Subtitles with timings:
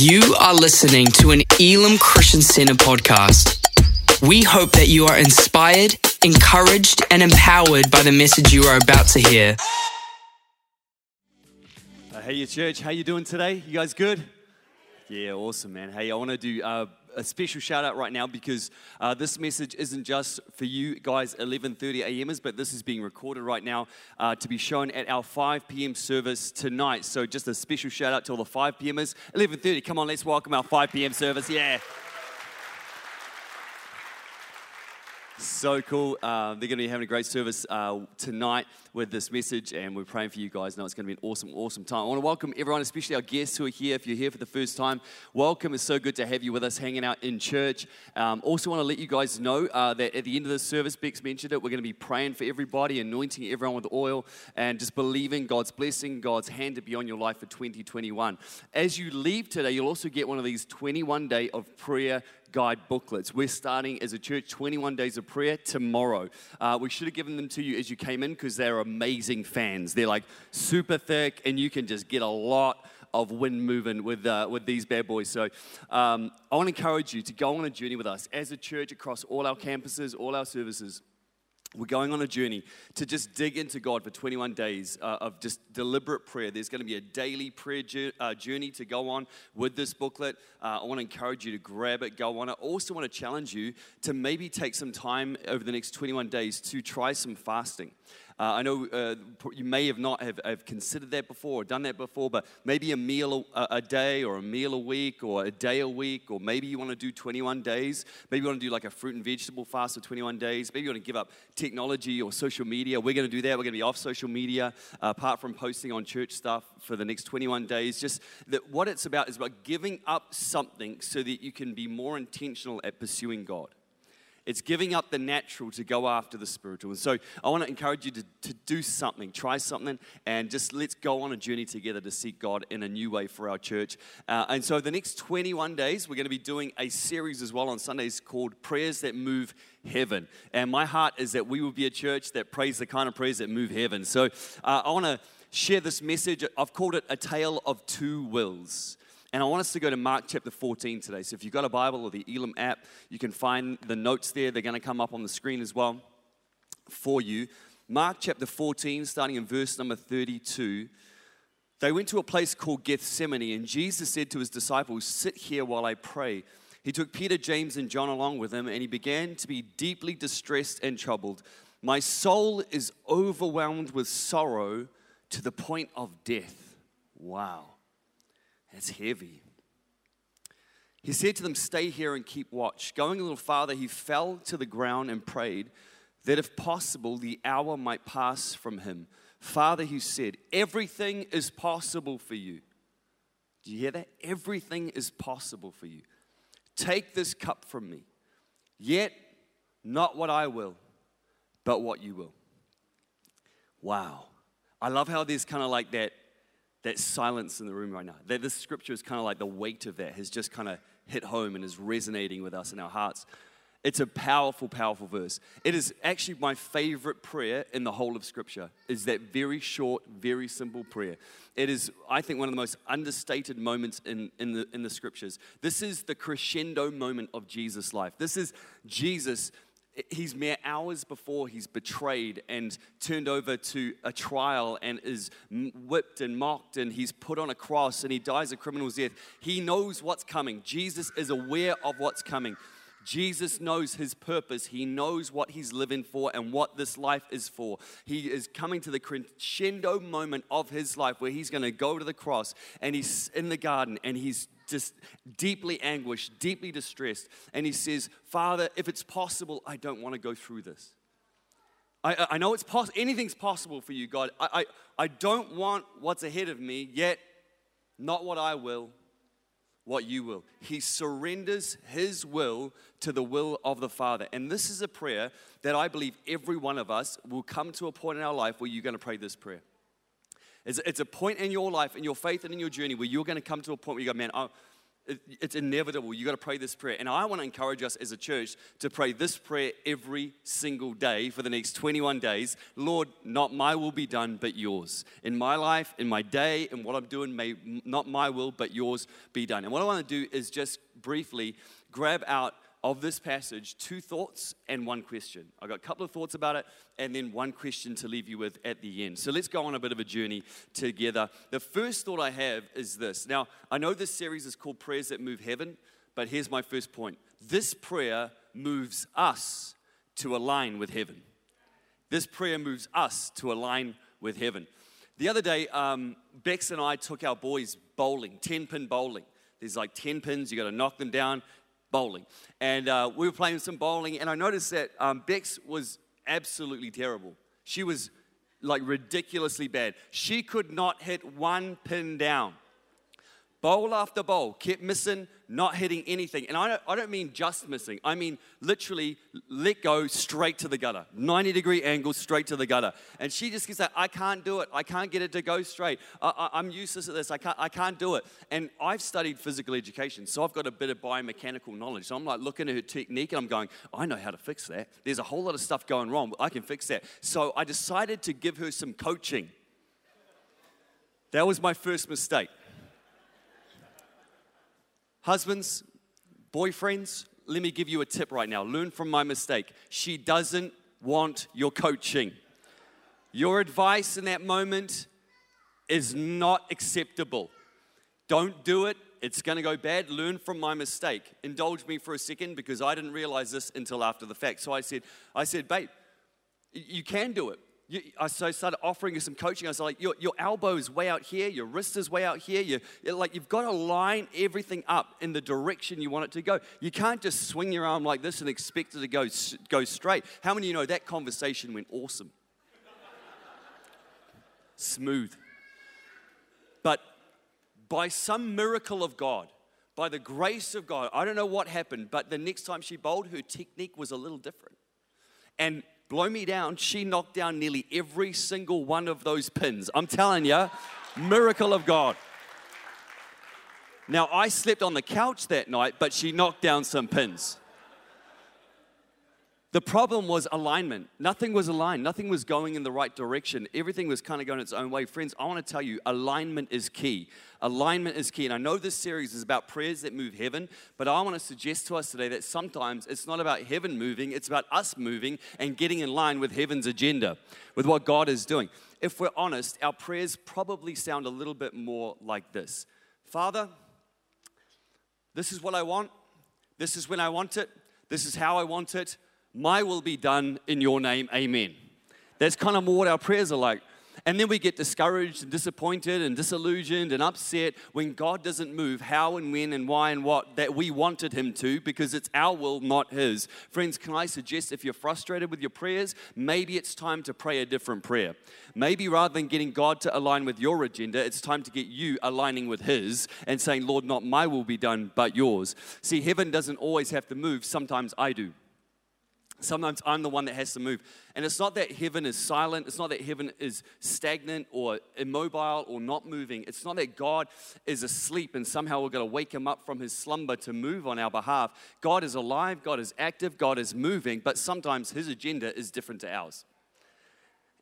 [0.00, 3.58] You are listening to an Elim Christian Center podcast.
[4.22, 9.08] We hope that you are inspired, encouraged, and empowered by the message you are about
[9.08, 9.56] to hear.
[12.14, 13.54] Uh, hey, your church, how you doing today?
[13.66, 14.22] You guys good?
[15.08, 15.90] Yeah, awesome, man.
[15.90, 16.86] Hey, I want to do uh,
[17.18, 18.70] a special shout out right now because
[19.00, 23.42] uh, this message isn't just for you guys 11:30 a.m.ers, but this is being recorded
[23.42, 23.88] right now
[24.18, 25.94] uh, to be shown at our 5 p.m.
[25.94, 27.04] service tonight.
[27.04, 29.16] So just a special shout out to all the 5 p.m.ers.
[29.34, 31.12] 11:30, come on, let's welcome our 5 p.m.
[31.12, 31.50] service.
[31.50, 31.80] Yeah.
[35.40, 36.18] So cool.
[36.20, 39.94] Uh, they're going to be having a great service uh, tonight with this message, and
[39.94, 40.76] we're praying for you guys.
[40.76, 42.00] Now it's going to be an awesome, awesome time.
[42.00, 43.94] I want to welcome everyone, especially our guests who are here.
[43.94, 45.00] If you're here for the first time,
[45.34, 45.74] welcome.
[45.74, 47.86] It's so good to have you with us hanging out in church.
[48.16, 50.58] Um, also, want to let you guys know uh, that at the end of the
[50.58, 54.26] service, Bex mentioned it, we're going to be praying for everybody, anointing everyone with oil,
[54.56, 58.38] and just believing God's blessing, God's hand to be on your life for 2021.
[58.74, 62.80] As you leave today, you'll also get one of these 21 day of prayer guide
[62.88, 63.34] booklets.
[63.34, 66.28] We're starting as a church 21 days of prayer tomorrow.
[66.60, 69.44] Uh, we should have given them to you as you came in because they're amazing
[69.44, 69.94] fans.
[69.94, 74.26] They're like super thick, and you can just get a lot of wind moving with,
[74.26, 75.28] uh, with these bad boys.
[75.28, 75.44] So
[75.90, 78.56] um, I want to encourage you to go on a journey with us as a
[78.56, 81.02] church across all our campuses, all our services.
[81.76, 82.62] We're going on a journey
[82.94, 86.50] to just dig into God for 21 days uh, of just deliberate prayer.
[86.50, 87.82] There's going to be a daily prayer
[88.18, 90.36] uh, journey to go on with this booklet.
[90.62, 92.48] Uh, I want to encourage you to grab it, go on.
[92.48, 96.28] I also want to challenge you to maybe take some time over the next 21
[96.28, 97.90] days to try some fasting.
[98.40, 99.16] Uh, I know uh,
[99.52, 102.92] you may have not have, have, considered that before or done that before, but maybe
[102.92, 106.30] a meal a, a, day or a meal a week or a day a week,
[106.30, 108.04] or maybe you want to do 21 days.
[108.30, 110.72] Maybe you want to do like a fruit and vegetable fast for 21 days.
[110.72, 113.00] Maybe you want to give up technology or social media.
[113.00, 113.58] We're going to do that.
[113.58, 114.72] We're going to be off social media,
[115.02, 118.00] uh, apart from posting on church stuff for the next 21 days.
[118.00, 121.88] Just that what it's about is about giving up something so that you can be
[121.88, 123.68] more intentional at pursuing God.
[124.48, 126.92] It's giving up the natural to go after the spiritual.
[126.92, 130.72] And so I want to encourage you to, to do something, try something, and just
[130.72, 133.58] let's go on a journey together to seek God in a new way for our
[133.58, 133.98] church.
[134.26, 137.52] Uh, and so the next 21 days, we're going to be doing a series as
[137.52, 139.54] well on Sundays called Prayers That Move
[139.84, 140.26] Heaven.
[140.54, 143.14] And my heart is that we will be a church that prays the kind of
[143.14, 144.02] prayers that move heaven.
[144.06, 144.30] So
[144.64, 145.20] uh, I want to
[145.50, 146.42] share this message.
[146.56, 148.96] I've called it A Tale of Two Wills.
[149.32, 151.22] And I want us to go to Mark chapter 14 today.
[151.22, 152.78] So if you've got a Bible or the Elim app,
[153.10, 154.50] you can find the notes there.
[154.50, 156.00] They're going to come up on the screen as well
[156.88, 157.46] for you.
[157.88, 160.88] Mark chapter 14, starting in verse number 32.
[161.80, 165.64] They went to a place called Gethsemane, and Jesus said to his disciples, Sit here
[165.64, 166.44] while I pray.
[166.82, 170.14] He took Peter, James, and John along with him, and he began to be deeply
[170.14, 171.42] distressed and troubled.
[171.82, 174.88] My soul is overwhelmed with sorrow
[175.30, 176.76] to the point of death.
[177.18, 177.74] Wow.
[178.72, 179.42] That's heavy.
[181.02, 182.94] He said to them, Stay here and keep watch.
[182.94, 185.70] Going a little farther, he fell to the ground and prayed
[186.24, 189.06] that if possible, the hour might pass from him.
[189.40, 192.60] Father, he said, Everything is possible for you.
[193.64, 194.08] Do you hear that?
[194.22, 196.02] Everything is possible for you.
[196.76, 198.04] Take this cup from me.
[198.78, 199.12] Yet,
[199.82, 200.74] not what I will,
[201.64, 202.32] but what you will.
[203.82, 204.26] Wow.
[204.80, 206.12] I love how there's kind of like that
[206.88, 208.14] that silence in the room right now.
[208.28, 210.78] That this scripture is kind of like the weight of that has just kind of
[211.06, 213.26] hit home and is resonating with us in our hearts.
[213.84, 215.38] It's a powerful, powerful verse.
[215.64, 218.70] It is actually my favorite prayer in the whole of Scripture.
[218.88, 221.16] Is that very short, very simple prayer.
[221.56, 224.90] It is, I think, one of the most understated moments in, in, the, in the
[224.90, 225.38] Scriptures.
[225.60, 228.14] This is the crescendo moment of Jesus' life.
[228.16, 228.54] This is
[228.86, 229.52] Jesus
[230.10, 236.20] he's mere hours before he's betrayed and turned over to a trial and is whipped
[236.20, 239.12] and mocked and he's put on a cross and he dies a criminal's death.
[239.40, 240.62] He knows what's coming.
[240.64, 242.56] Jesus is aware of what's coming.
[243.04, 244.66] Jesus knows his purpose.
[244.66, 247.78] He knows what he's living for and what this life is for.
[248.04, 251.98] He is coming to the crescendo moment of his life where he's going to go
[251.98, 254.94] to the cross and he's in the garden and he's just
[255.36, 257.28] deeply anguished, deeply distressed.
[257.52, 260.92] And he says, Father, if it's possible, I don't want to go through this.
[262.04, 264.30] I, I know it's possible, anything's possible for you, God.
[264.38, 264.64] I, I,
[265.04, 267.18] I don't want what's ahead of me, yet
[267.98, 268.90] not what I will,
[269.84, 270.44] what you will.
[270.60, 274.28] He surrenders his will to the will of the Father.
[274.32, 275.32] And this is a prayer
[275.62, 278.60] that I believe every one of us will come to a point in our life
[278.60, 279.62] where you're going to pray this prayer.
[280.64, 283.06] It's, it's a point in your life, in your faith, and in your journey where
[283.06, 284.48] you're going to come to a point where you go, man, I,
[285.40, 286.12] it's inevitable.
[286.12, 286.96] You got to pray this prayer.
[286.98, 290.92] And I want to encourage us as a church to pray this prayer every single
[290.92, 292.56] day for the next 21 days.
[292.76, 295.04] Lord, not my will be done, but yours.
[295.22, 298.74] In my life, in my day, in what I'm doing, may not my will, but
[298.74, 299.64] yours be done.
[299.64, 301.56] And what I want to do is just briefly
[301.90, 305.46] grab out of this passage two thoughts and one question.
[305.60, 306.66] I've got a couple of thoughts about it
[306.98, 309.18] and then one question to leave you with at the end.
[309.18, 310.42] So let's go on a bit of a journey
[310.74, 311.28] together.
[311.50, 313.26] The first thought I have is this.
[313.26, 315.76] Now, I know this series is called Prayers That Move Heaven,
[316.14, 319.74] but here's my first point this prayer moves us
[320.16, 321.22] to align with heaven.
[322.10, 324.66] This prayer moves us to align with heaven.
[325.18, 329.24] The other day, um, Bex and I took our boys bowling, 10 pin bowling.
[329.60, 331.42] There's like 10 pins, you got to knock them down
[331.90, 332.26] bowling.
[332.60, 336.90] And uh, we were playing some bowling, and I noticed that um, Bex was absolutely
[336.90, 337.34] terrible.
[337.64, 338.10] She was
[338.62, 339.94] like ridiculously bad.
[340.10, 342.54] She could not hit one pin down.
[343.60, 346.46] Bowl after bowl, kept missing, not hitting anything.
[346.46, 349.16] And I don't, I don't mean just missing, I mean literally
[349.50, 351.06] let go straight to the gutter.
[351.12, 352.92] 90 degree angle straight to the gutter.
[353.18, 354.68] And she just gets that, I can't do it.
[354.72, 355.98] I can't get it to go straight.
[356.22, 357.32] I, am useless at this.
[357.32, 358.24] I can't, I can't do it.
[358.52, 362.04] And I've studied physical education, so I've got a bit of biomechanical knowledge.
[362.04, 364.68] So I'm like looking at her technique and I'm going, I know how to fix
[364.68, 364.88] that.
[365.04, 367.02] There's a whole lot of stuff going wrong, but I can fix that.
[367.22, 369.50] So I decided to give her some coaching.
[371.32, 372.48] That was my first mistake.
[375.22, 375.84] Husbands,
[376.52, 378.62] boyfriends, let me give you a tip right now.
[378.62, 379.72] Learn from my mistake.
[379.88, 380.72] She doesn't
[381.02, 382.32] want your coaching.
[383.32, 385.06] Your advice in that moment
[385.88, 387.50] is not acceptable.
[388.28, 388.96] Don't do it.
[389.20, 390.10] It's going to go bad.
[390.10, 391.22] Learn from my mistake.
[391.42, 394.60] Indulge me for a second because I didn't realize this until after the fact.
[394.60, 395.02] So I said,
[395.34, 395.88] I said, babe,
[396.72, 397.58] you can do it.
[397.90, 399.66] You, I started offering you some coaching.
[399.66, 402.38] I was like, your, your elbow is way out here, your wrist is way out
[402.38, 402.60] here.
[402.60, 402.80] You,
[403.14, 406.60] like, you've got to line everything up in the direction you want it to go.
[406.80, 409.26] You can't just swing your arm like this and expect it to go,
[409.70, 410.26] go straight.
[410.42, 412.30] How many of you know that conversation went awesome?
[414.76, 415.34] Smooth.
[416.82, 417.00] But
[417.88, 419.48] by some miracle of God,
[419.96, 422.96] by the grace of God, I don't know what happened, but the next time she
[422.96, 424.76] bowled, her technique was a little different.
[425.58, 429.90] And blow me down, she knocked down nearly every single one of those pins.
[429.94, 430.70] I'm telling you,
[431.16, 432.16] miracle of God.
[434.08, 437.58] Now, I slept on the couch that night, but she knocked down some pins.
[439.70, 441.10] The problem was alignment.
[441.18, 442.02] Nothing was aligned.
[442.02, 443.68] Nothing was going in the right direction.
[443.74, 445.04] Everything was kind of going its own way.
[445.04, 447.28] Friends, I want to tell you, alignment is key.
[447.60, 448.46] Alignment is key.
[448.46, 451.40] And I know this series is about prayers that move heaven, but I want to
[451.40, 455.38] suggest to us today that sometimes it's not about heaven moving, it's about us moving
[455.58, 457.36] and getting in line with heaven's agenda,
[457.74, 458.70] with what God is doing.
[459.02, 462.86] If we're honest, our prayers probably sound a little bit more like this
[463.26, 463.68] Father,
[465.34, 466.10] this is what I want.
[466.78, 467.68] This is when I want it.
[468.08, 469.18] This is how I want it
[469.54, 471.74] my will be done in your name, amen.
[472.38, 473.82] That's kind of more what our prayers are like.
[474.26, 479.00] And then we get discouraged and disappointed and disillusioned and upset when God doesn't move
[479.00, 482.54] how and when and why and what that we wanted Him to because it's our
[482.54, 483.48] will, not His.
[483.70, 487.60] Friends, can I suggest if you're frustrated with your prayers, maybe it's time to pray
[487.62, 488.34] a different prayer.
[488.74, 492.18] Maybe rather than getting God to align with your agenda, it's time to get you
[492.22, 495.74] aligning with His and saying, Lord, not my will be done, but yours.
[496.02, 498.52] See, heaven doesn't always have to move, sometimes I do.
[499.60, 501.02] Sometimes I'm the one that has to move.
[501.34, 502.86] And it's not that heaven is silent.
[502.86, 506.64] It's not that heaven is stagnant or immobile or not moving.
[506.68, 507.48] It's not that God
[507.84, 511.08] is asleep and somehow we're going to wake him up from his slumber to move
[511.08, 511.72] on our behalf.
[512.00, 516.20] God is alive, God is active, God is moving, but sometimes his agenda is different
[516.20, 516.64] to ours.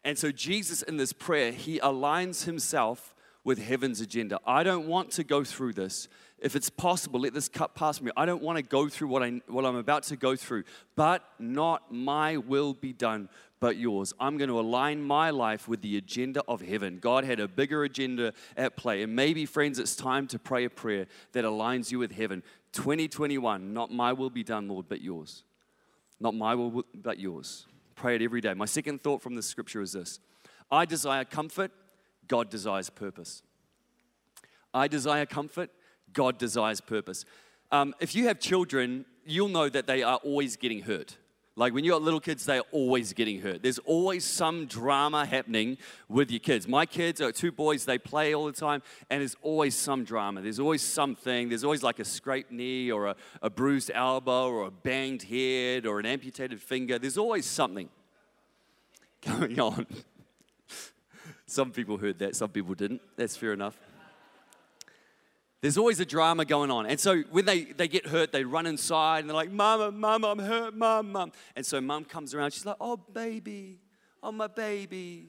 [0.03, 3.13] And so, Jesus in this prayer, he aligns himself
[3.47, 4.39] with heaven's agenda.
[4.47, 8.11] I don't want to go through this if it's possible, let this cut past me.
[8.17, 11.27] I don't want to go through what, I, what I'm about to go through, but
[11.39, 14.13] not my will be done, but yours.
[14.21, 16.99] I'm going to align my life with the agenda of heaven.
[17.01, 19.03] God had a bigger agenda at play.
[19.03, 22.43] And maybe, friends, it's time to pray a prayer that aligns you with heaven.
[22.73, 25.43] 2021, not my will be done, Lord, but yours.
[26.21, 27.67] Not my will, but yours.
[27.95, 28.53] Pray it every day.
[28.53, 30.21] My second thought from the scripture is this
[30.71, 31.73] I desire comfort,
[32.29, 33.43] God desires purpose.
[34.75, 35.71] I desire comfort,
[36.13, 37.25] God desires purpose.
[37.73, 41.17] Um, if you have children, you'll know that they are always getting hurt.
[41.59, 43.63] Like when you got little kids, they're always getting hurt.
[43.63, 46.69] There's always some drama happening with your kids.
[46.69, 50.43] My kids are two boys, they play all the time, and there's always some drama.
[50.43, 51.49] There's always something.
[51.49, 55.87] There's always like a scraped knee or a, a bruised elbow or a banged head
[55.87, 56.99] or an amputated finger.
[56.99, 57.89] There's always something
[59.27, 59.87] going on.
[61.47, 63.01] Some people heard that, some people didn't.
[63.17, 63.79] That's fair enough.
[65.63, 66.87] There's always a drama going on.
[66.87, 70.29] And so when they, they get hurt, they run inside and they're like, Mama, Mama,
[70.29, 71.33] I'm hurt, Mom.
[71.55, 72.53] And so mom comes around.
[72.53, 73.79] She's like, Oh, baby.
[74.23, 75.29] Oh, my baby.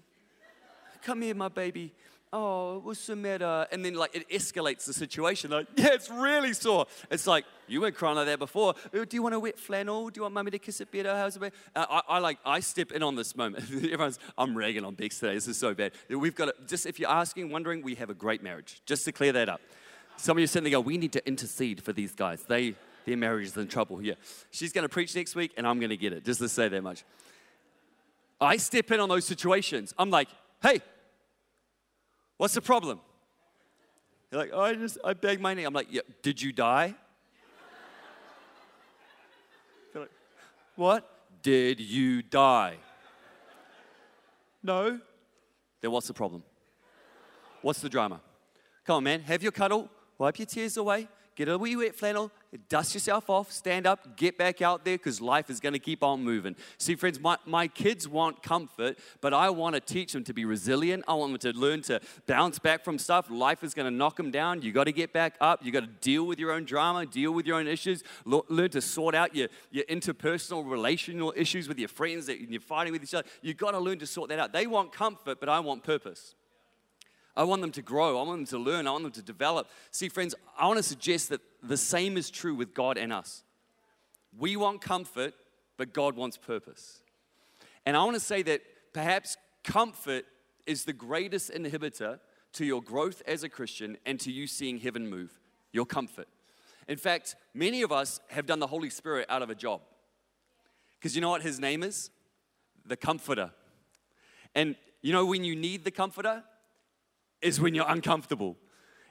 [1.04, 1.94] Come here, my baby.
[2.34, 3.68] Oh, what's the matter?
[3.72, 5.52] And then, like, it escalates the situation.
[5.52, 6.86] Like, yeah, it's really sore.
[7.10, 8.76] It's like, you weren't crying like that before.
[8.92, 10.10] Do you want a wet flannel?
[10.10, 11.16] Do you want mommy to kiss it better?
[11.16, 11.40] How's it?
[11.40, 11.56] Better?
[11.74, 13.64] Uh, I, I, like, I step in on this moment.
[13.72, 15.36] Everyone's, I'm ragging on Bex today.
[15.36, 15.94] This is so bad.
[16.10, 18.82] We've got, to, just if you're asking, wondering, we have a great marriage.
[18.86, 19.62] Just to clear that up.
[20.18, 22.44] Some of you sitting there go, we need to intercede for these guys.
[22.44, 24.16] They, their marriage is in trouble Yeah.
[24.52, 26.68] She's going to preach next week, and I'm going to get it, just to say
[26.68, 27.06] that much.
[28.42, 29.94] I step in on those situations.
[29.98, 30.28] I'm like,
[30.62, 30.82] hey,
[32.38, 33.00] what's the problem?
[34.32, 35.64] You're like, oh, I just, I beg my knee.
[35.64, 36.96] I'm like, yeah, did you die?
[39.96, 40.10] like,
[40.76, 41.10] what?
[41.42, 42.78] Did you die?
[44.64, 45.00] No.
[45.82, 46.44] Then what's the problem?
[47.62, 48.22] What's the drama?
[48.86, 52.32] Come on, man, have your cuddle, wipe your tears away, get a wee wet flannel,
[52.70, 56.04] dust yourself off, stand up, get back out there because life is going to keep
[56.04, 56.56] on moving.
[56.78, 60.46] See, friends, my, my kids want comfort, but I want to teach them to be
[60.46, 61.04] resilient.
[61.08, 63.30] I want them to learn to bounce back from stuff.
[63.30, 64.62] Life is going to knock them down.
[64.62, 65.64] You got to get back up.
[65.64, 68.82] You got to deal with your own drama, deal with your own issues, learn to
[68.82, 73.14] sort out your, your interpersonal relational issues with your friends that you're fighting with each
[73.14, 73.28] other.
[73.42, 74.54] You got to learn to sort that out.
[74.54, 76.36] They want comfort, but I want purpose.
[77.38, 78.20] I want them to grow.
[78.20, 78.88] I want them to learn.
[78.88, 79.70] I want them to develop.
[79.92, 83.44] See, friends, I want to suggest that the same is true with God and us.
[84.38, 85.36] We want comfort,
[85.78, 87.04] but God wants purpose.
[87.86, 90.26] And I want to say that perhaps comfort
[90.66, 92.20] is the greatest inhibitor
[92.54, 95.40] to your growth as a Christian and to you seeing heaven move,
[95.72, 96.28] your comfort.
[96.88, 99.82] In fact, many of us have done the Holy Spirit out of a job.
[101.00, 102.10] Because you know what his name is?
[102.84, 103.52] The Comforter.
[104.56, 106.44] And you know when you need the Comforter?
[107.42, 108.58] Is when you're uncomfortable.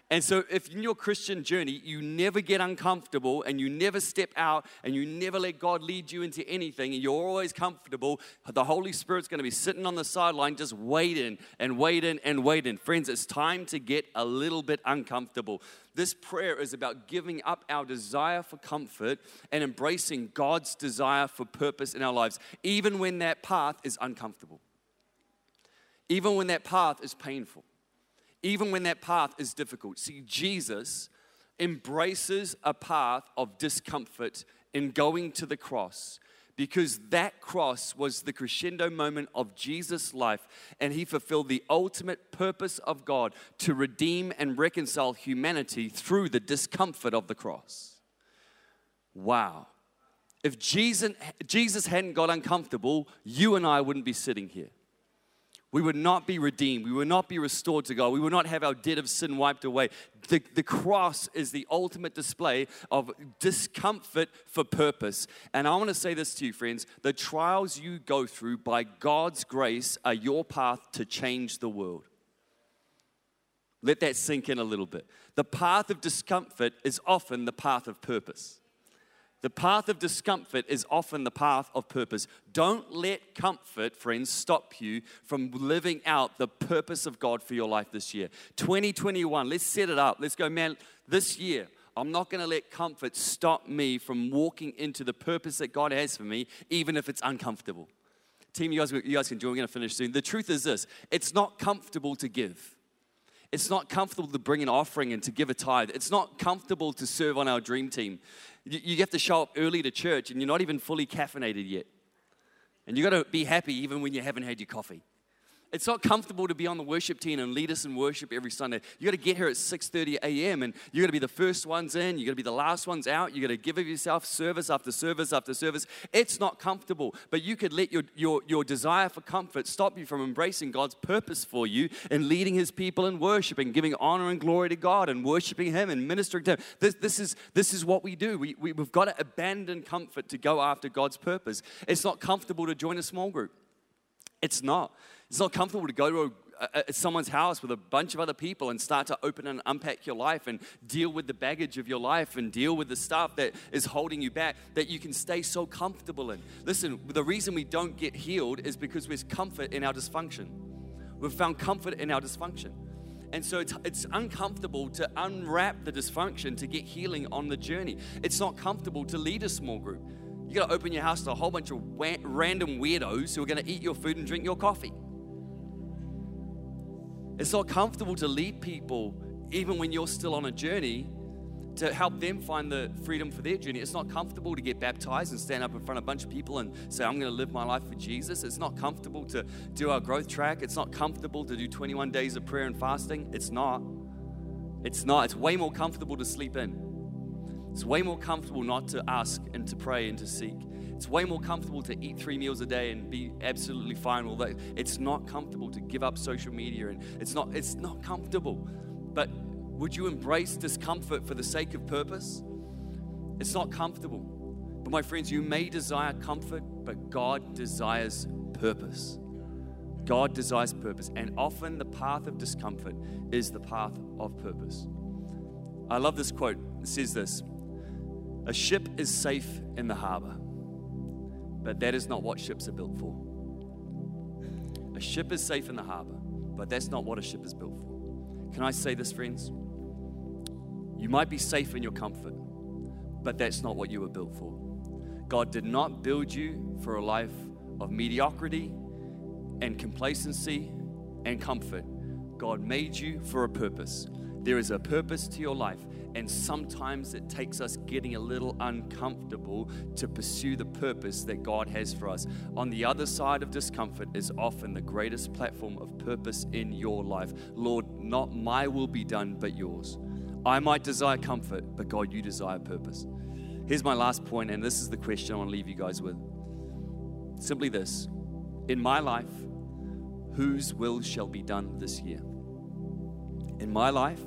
[0.09, 4.30] And so, if in your Christian journey you never get uncomfortable and you never step
[4.37, 8.21] out and you never let God lead you into anything and you're always comfortable,
[8.52, 12.45] the Holy Spirit's going to be sitting on the sideline just waiting and waiting and
[12.45, 12.76] waiting.
[12.76, 15.61] Friends, it's time to get a little bit uncomfortable.
[15.97, 19.18] This prayer is about giving up our desire for comfort
[19.50, 24.61] and embracing God's desire for purpose in our lives, even when that path is uncomfortable,
[26.09, 27.64] even when that path is painful
[28.47, 29.99] even when that path is difficult.
[29.99, 31.09] See, Jesus
[31.59, 36.21] embraces a path of discomfort in going to the cross
[36.55, 40.49] because that cross was the crescendo moment of Jesus' life,
[40.81, 46.41] and he fulfilled the ultimate purpose of God to redeem and reconcile humanity through the
[46.41, 47.97] discomfort of the cross.
[49.15, 49.67] Wow.
[50.43, 51.12] If Jesus,
[51.47, 54.71] Jesus hadn't got uncomfortable, you and I wouldn't be sitting here
[55.76, 56.87] we would not be redeemed.
[56.87, 58.09] We would not be restored to God.
[58.09, 59.90] We would not have our debt of sin wiped away.
[60.28, 65.26] The, the cross is the ultimate display of discomfort for purpose.
[65.52, 68.85] And I want to say this to you, friends the trials you go through by
[68.85, 72.04] God's grace are your path to change the world.
[73.83, 75.06] Let that sink in a little bit.
[75.35, 78.61] The path of discomfort is often the path of purpose.
[79.43, 82.26] The path of discomfort is often the path of purpose.
[82.52, 87.69] Don't let comfort, friends, stop you from living out the purpose of God for your
[87.69, 88.28] life this year.
[88.57, 90.16] 2021, let's set it up.
[90.21, 90.76] Let's go, man,
[91.07, 91.69] this year.
[91.97, 95.93] I'm not going to let comfort stop me from walking into the purpose that God
[95.93, 97.88] has for me, even if it's uncomfortable.
[98.52, 99.52] Team, you guys, you guys can join.
[99.52, 100.12] We're going to finish soon.
[100.12, 102.75] The truth is this it's not comfortable to give.
[103.52, 105.90] It's not comfortable to bring an offering and to give a tithe.
[105.95, 108.19] It's not comfortable to serve on our dream team.
[108.68, 111.87] You have to show up early to church and you're not even fully caffeinated yet.
[112.87, 115.02] And you've got to be happy even when you haven't had your coffee.
[115.73, 118.50] It's not comfortable to be on the worship team and lead us in worship every
[118.50, 118.80] Sunday.
[118.99, 120.62] You got to get here at 6:30 a.m.
[120.62, 122.18] and you got to be the first ones in.
[122.18, 123.35] You got to be the last ones out.
[123.35, 125.87] You got to give of yourself service after service after service.
[126.12, 130.06] It's not comfortable, but you could let your, your, your desire for comfort stop you
[130.06, 134.30] from embracing God's purpose for you and leading His people in worship and giving honor
[134.30, 136.58] and glory to God and worshiping Him and ministering to Him.
[136.78, 138.38] This, this is this is what we do.
[138.38, 141.62] We, we we've got to abandon comfort to go after God's purpose.
[141.88, 143.50] It's not comfortable to join a small group.
[144.43, 144.93] It's not.
[145.28, 148.35] It's not comfortable to go to a, a, someone's house with a bunch of other
[148.35, 151.88] people and start to open and unpack your life and deal with the baggage of
[151.88, 155.12] your life and deal with the stuff that is holding you back that you can
[155.12, 156.40] stay so comfortable in.
[156.64, 160.47] Listen, the reason we don't get healed is because there's comfort in our dysfunction.
[161.19, 162.73] We've found comfort in our dysfunction.
[163.33, 167.99] And so it's, it's uncomfortable to unwrap the dysfunction to get healing on the journey.
[168.23, 170.00] It's not comfortable to lead a small group.
[170.49, 173.47] You gotta open your house to a whole bunch of wa- random weirdos who are
[173.47, 174.93] gonna eat your food and drink your coffee.
[177.38, 179.15] It's not comfortable to lead people
[179.50, 181.09] even when you're still on a journey
[181.76, 183.81] to help them find the freedom for their journey.
[183.81, 186.31] It's not comfortable to get baptized and stand up in front of a bunch of
[186.31, 188.45] people and say, I'm going to live my life for Jesus.
[188.45, 190.62] It's not comfortable to do our growth track.
[190.62, 193.29] It's not comfortable to do 21 days of prayer and fasting.
[193.33, 193.83] It's not.
[194.85, 195.26] It's not.
[195.26, 196.86] It's way more comfortable to sleep in.
[197.76, 200.56] It's way more comfortable not to ask and to pray and to seek.
[200.95, 204.59] It's way more comfortable to eat three meals a day and be absolutely fine with.
[204.76, 208.54] It's not comfortable to give up social media and it's not it's not comfortable.
[209.12, 212.42] But would you embrace discomfort for the sake of purpose?
[213.40, 214.21] It's not comfortable.
[214.21, 219.18] But my friends, you may desire comfort, but God desires purpose.
[220.06, 222.95] God desires purpose, and often the path of discomfort
[223.33, 224.87] is the path of purpose.
[225.90, 226.56] I love this quote.
[226.80, 227.42] It says this
[228.47, 230.37] A ship is safe in the harbor,
[231.62, 233.15] but that is not what ships are built for.
[234.97, 237.76] A ship is safe in the harbor, but that's not what a ship is built
[237.76, 238.53] for.
[238.55, 239.50] Can I say this, friends?
[240.97, 242.35] You might be safe in your comfort,
[243.23, 244.57] but that's not what you were built for.
[245.29, 247.35] God did not build you for a life
[247.81, 248.73] of mediocrity
[249.61, 250.71] and complacency
[251.25, 251.85] and comfort.
[252.38, 254.07] God made you for a purpose.
[254.47, 255.85] There is a purpose to your life,
[256.15, 261.69] and sometimes it takes us getting a little uncomfortable to pursue the purpose that God
[261.71, 262.29] has for us.
[262.57, 267.03] On the other side of discomfort is often the greatest platform of purpose in your
[267.03, 267.33] life.
[267.57, 269.99] Lord, not my will be done, but yours.
[270.47, 273.05] I might desire comfort, but God, you desire purpose.
[273.67, 276.00] Here's my last point, and this is the question I want to leave you guys
[276.00, 276.17] with.
[277.41, 278.07] Simply this
[278.69, 279.26] In my life,
[280.37, 282.21] whose will shall be done this year?
[283.59, 284.21] In my life,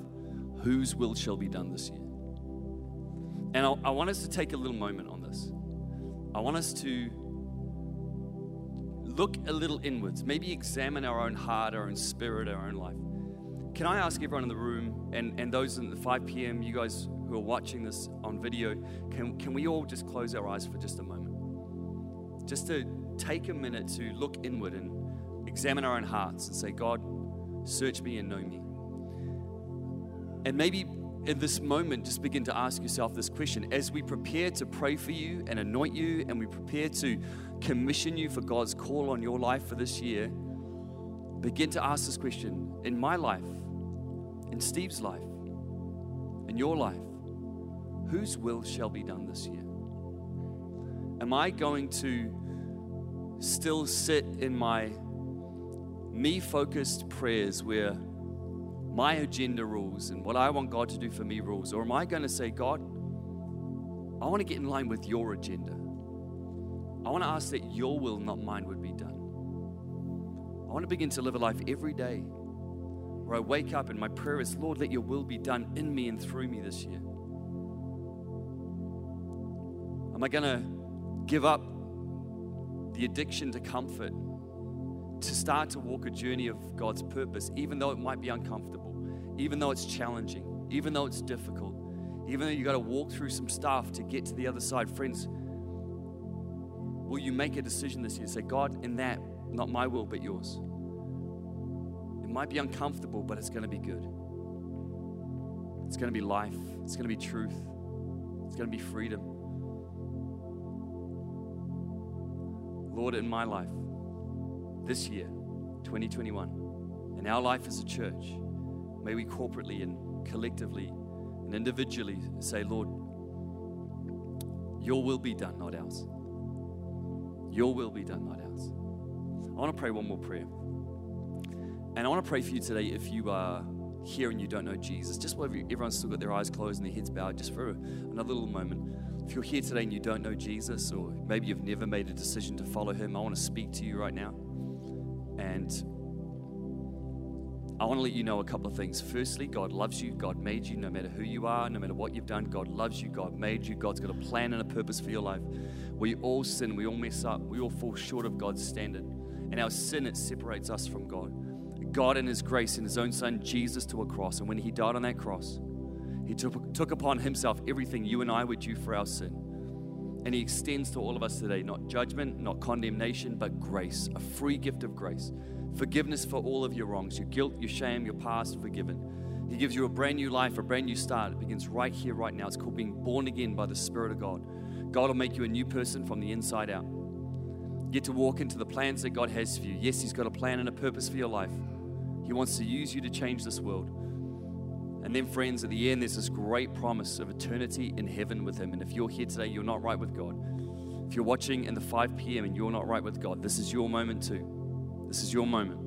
[0.62, 2.00] whose will shall be done this year?
[3.54, 5.52] And I, I want us to take a little moment on this.
[6.36, 7.10] I want us to
[9.04, 12.96] look a little inwards, maybe examine our own heart, our own spirit, our own life.
[13.74, 16.74] Can I ask everyone in the room and, and those in the 5 p.m., you
[16.74, 18.76] guys who are watching this on video,
[19.12, 22.48] can, can we all just close our eyes for just a moment?
[22.48, 22.86] Just to
[23.18, 27.02] take a minute to look inward and examine our own hearts and say, God,
[27.64, 28.62] search me and know me.
[30.46, 30.86] And maybe
[31.26, 34.96] in this moment, just begin to ask yourself this question as we prepare to pray
[34.96, 37.20] for you and anoint you, and we prepare to
[37.62, 40.30] commission you for God's call on your life for this year.
[41.42, 43.46] Begin to ask this question in my life,
[44.52, 45.22] in Steve's life,
[46.48, 46.98] in your life,
[48.10, 49.64] whose will shall be done this year?
[51.22, 54.92] Am I going to still sit in my
[56.12, 57.98] me focused prayers where
[59.00, 61.72] my agenda rules and what I want God to do for me rules?
[61.72, 62.82] Or am I going to say, God,
[64.22, 65.72] I want to get in line with your agenda?
[65.72, 69.16] I want to ask that your will, not mine, would be done.
[70.68, 73.98] I want to begin to live a life every day where I wake up and
[73.98, 76.84] my prayer is, Lord, let your will be done in me and through me this
[76.84, 77.00] year.
[80.14, 80.62] Am I going to
[81.26, 81.62] give up
[82.96, 84.12] the addiction to comfort
[85.22, 88.89] to start to walk a journey of God's purpose, even though it might be uncomfortable,
[89.40, 91.74] even though it's challenging, even though it's difficult,
[92.28, 94.92] even though you got to walk through some stuff to get to the other side?
[94.92, 98.28] Friends, will you make a decision this year?
[98.28, 100.60] Say, God, in that, not my will, but yours.
[102.24, 104.06] It might be uncomfortable, but it's going to be good.
[105.88, 106.54] It's going to be life.
[106.84, 107.56] It's going to be truth.
[108.46, 109.22] It's going to be freedom.
[112.94, 113.70] Lord, in my life,
[114.86, 115.28] this year,
[115.86, 118.34] 2021, in our life as a church,
[119.04, 122.88] may we corporately and collectively and individually say, Lord,
[124.82, 126.06] your will be done, not ours.
[127.52, 128.72] Your will be done, not ours.
[128.72, 130.46] I want to pray one more prayer.
[131.96, 133.66] And I want to pray for you today if you are
[134.06, 136.88] here and you don't know Jesus, just while everyone's still got their eyes closed and
[136.88, 138.96] their heads bowed, just for another little moment.
[139.28, 142.14] If you're here today and you don't know Jesus, or maybe you've never made a
[142.14, 144.34] decision to follow him, I want to speak to you right now.
[145.38, 145.72] And
[147.80, 149.00] I want to let you know a couple of things.
[149.00, 150.12] Firstly, God loves you.
[150.12, 152.46] God made you no matter who you are, no matter what you've done.
[152.46, 153.10] God loves you.
[153.10, 153.76] God made you.
[153.76, 155.42] God's got a plan and a purpose for your life.
[155.94, 156.76] We all sin.
[156.76, 157.40] We all mess up.
[157.42, 159.04] We all fall short of God's standard.
[159.52, 161.94] And our sin, it separates us from God.
[161.94, 164.40] God, in His grace, in His own Son, Jesus, to a cross.
[164.40, 165.60] And when He died on that cross,
[166.30, 169.34] he took, took upon himself everything you and I were due for our sin.
[170.26, 174.20] And he extends to all of us today not judgment, not condemnation, but grace, a
[174.20, 175.32] free gift of grace.
[175.76, 179.48] Forgiveness for all of your wrongs, your guilt, your shame, your past forgiven.
[179.50, 181.32] He gives you a brand new life, a brand new start.
[181.32, 182.48] It begins right here, right now.
[182.48, 184.42] It's called being born again by the Spirit of God.
[184.92, 186.86] God will make you a new person from the inside out.
[186.86, 189.76] You get to walk into the plans that God has for you.
[189.80, 191.52] Yes, He's got a plan and a purpose for your life.
[192.26, 193.90] He wants to use you to change this world.
[195.04, 198.60] And then, friends, at the end, there's this great promise of eternity in heaven with
[198.60, 198.74] Him.
[198.74, 200.36] And if you're here today, you're not right with God.
[201.08, 202.46] If you're watching in the 5 p.m.
[202.46, 204.59] and you're not right with God, this is your moment too.
[205.10, 205.80] This is your moment.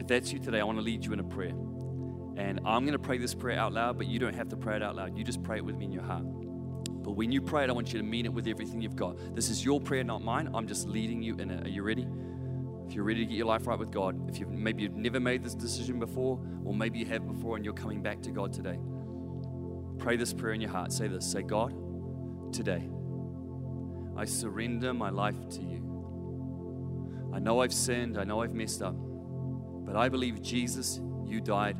[0.00, 1.54] If that's you today, I want to lead you in a prayer.
[2.36, 4.76] And I'm going to pray this prayer out loud, but you don't have to pray
[4.76, 5.18] it out loud.
[5.18, 6.22] You just pray it with me in your heart.
[7.02, 9.34] But when you pray it, I want you to mean it with everything you've got.
[9.34, 10.48] This is your prayer, not mine.
[10.54, 11.66] I'm just leading you in it.
[11.66, 12.06] Are you ready?
[12.86, 15.18] If you're ready to get your life right with God, if you've maybe you've never
[15.18, 18.52] made this decision before, or maybe you have before and you're coming back to God
[18.52, 18.78] today,
[19.98, 20.92] pray this prayer in your heart.
[20.92, 21.28] Say this.
[21.28, 21.74] Say, God,
[22.54, 22.88] today,
[24.16, 25.87] I surrender my life to you.
[27.38, 31.76] I know I've sinned, I know I've messed up, but I believe, Jesus, you died